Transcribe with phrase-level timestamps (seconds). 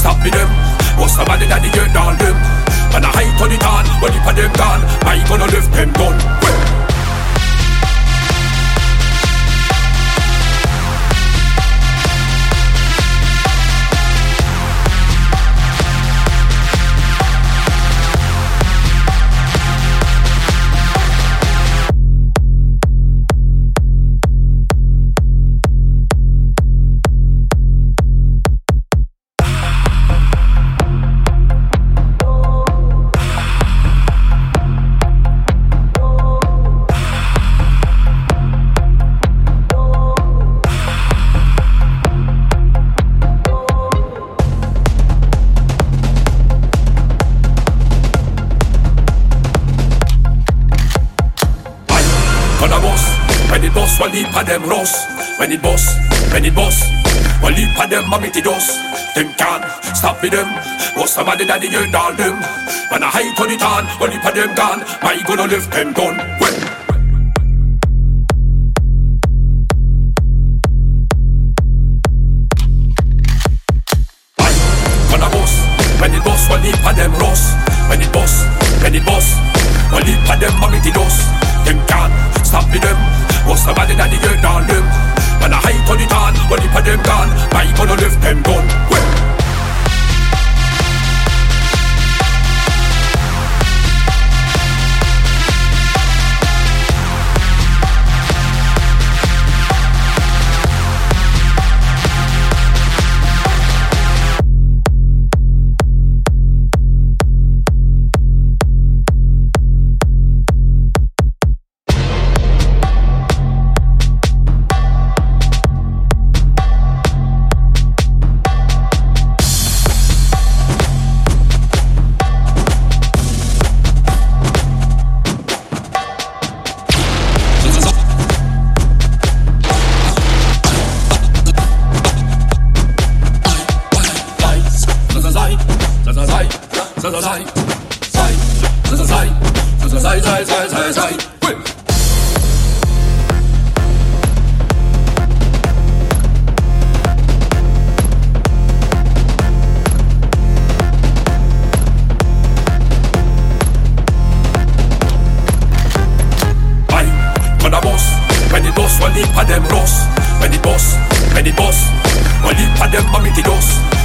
[0.00, 0.48] stop me them
[0.96, 2.39] Must somebody that they get all them
[53.70, 55.98] it bust, one leap of them rust When it bust,
[56.32, 56.90] when it bust
[57.42, 58.78] One leap of them meet it dust
[59.14, 59.64] Them can't
[59.96, 60.48] stop me them
[60.96, 62.36] Was somebody that they get all them.
[62.90, 64.80] When I height on it on One leap of them gone.
[65.02, 66.16] My gonna lift them down.
[66.40, 66.56] Well.
[76.50, 77.54] One leap of them rust
[77.88, 78.44] When it bust,
[78.82, 79.38] when it bust
[79.92, 81.30] One leap of them meet it dust
[81.64, 83.20] Them can't stop me them
[83.60, 84.84] Was somebody that they get all them
[85.44, 88.40] When I height on it on One leap of them gone My gonna lift them
[88.42, 88.79] down well.
[137.22, 137.44] I
[157.60, 158.08] gonna bust
[158.50, 160.08] When it bust, one leap of them rust
[160.40, 160.96] When it bust,
[161.34, 161.90] when bust
[162.42, 163.99] One leap of them a meet it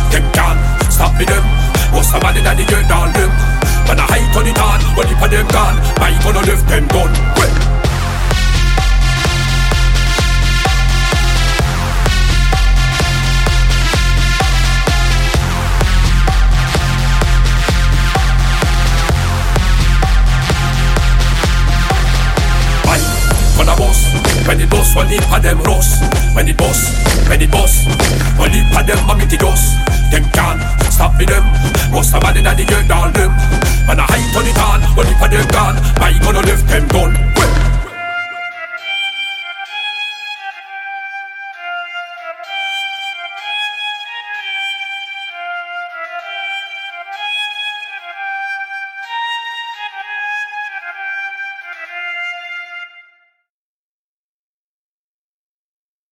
[24.56, 26.02] When it bust, one of them rust
[26.34, 27.90] When it bust, when it bust
[28.40, 29.00] One of them
[29.36, 29.76] dust
[30.12, 31.44] Them can't stop me them.
[31.92, 33.36] Was somebody that they get all them.
[33.84, 36.88] When I height on it on One of them gone I gonna lift them
[37.36, 37.45] well.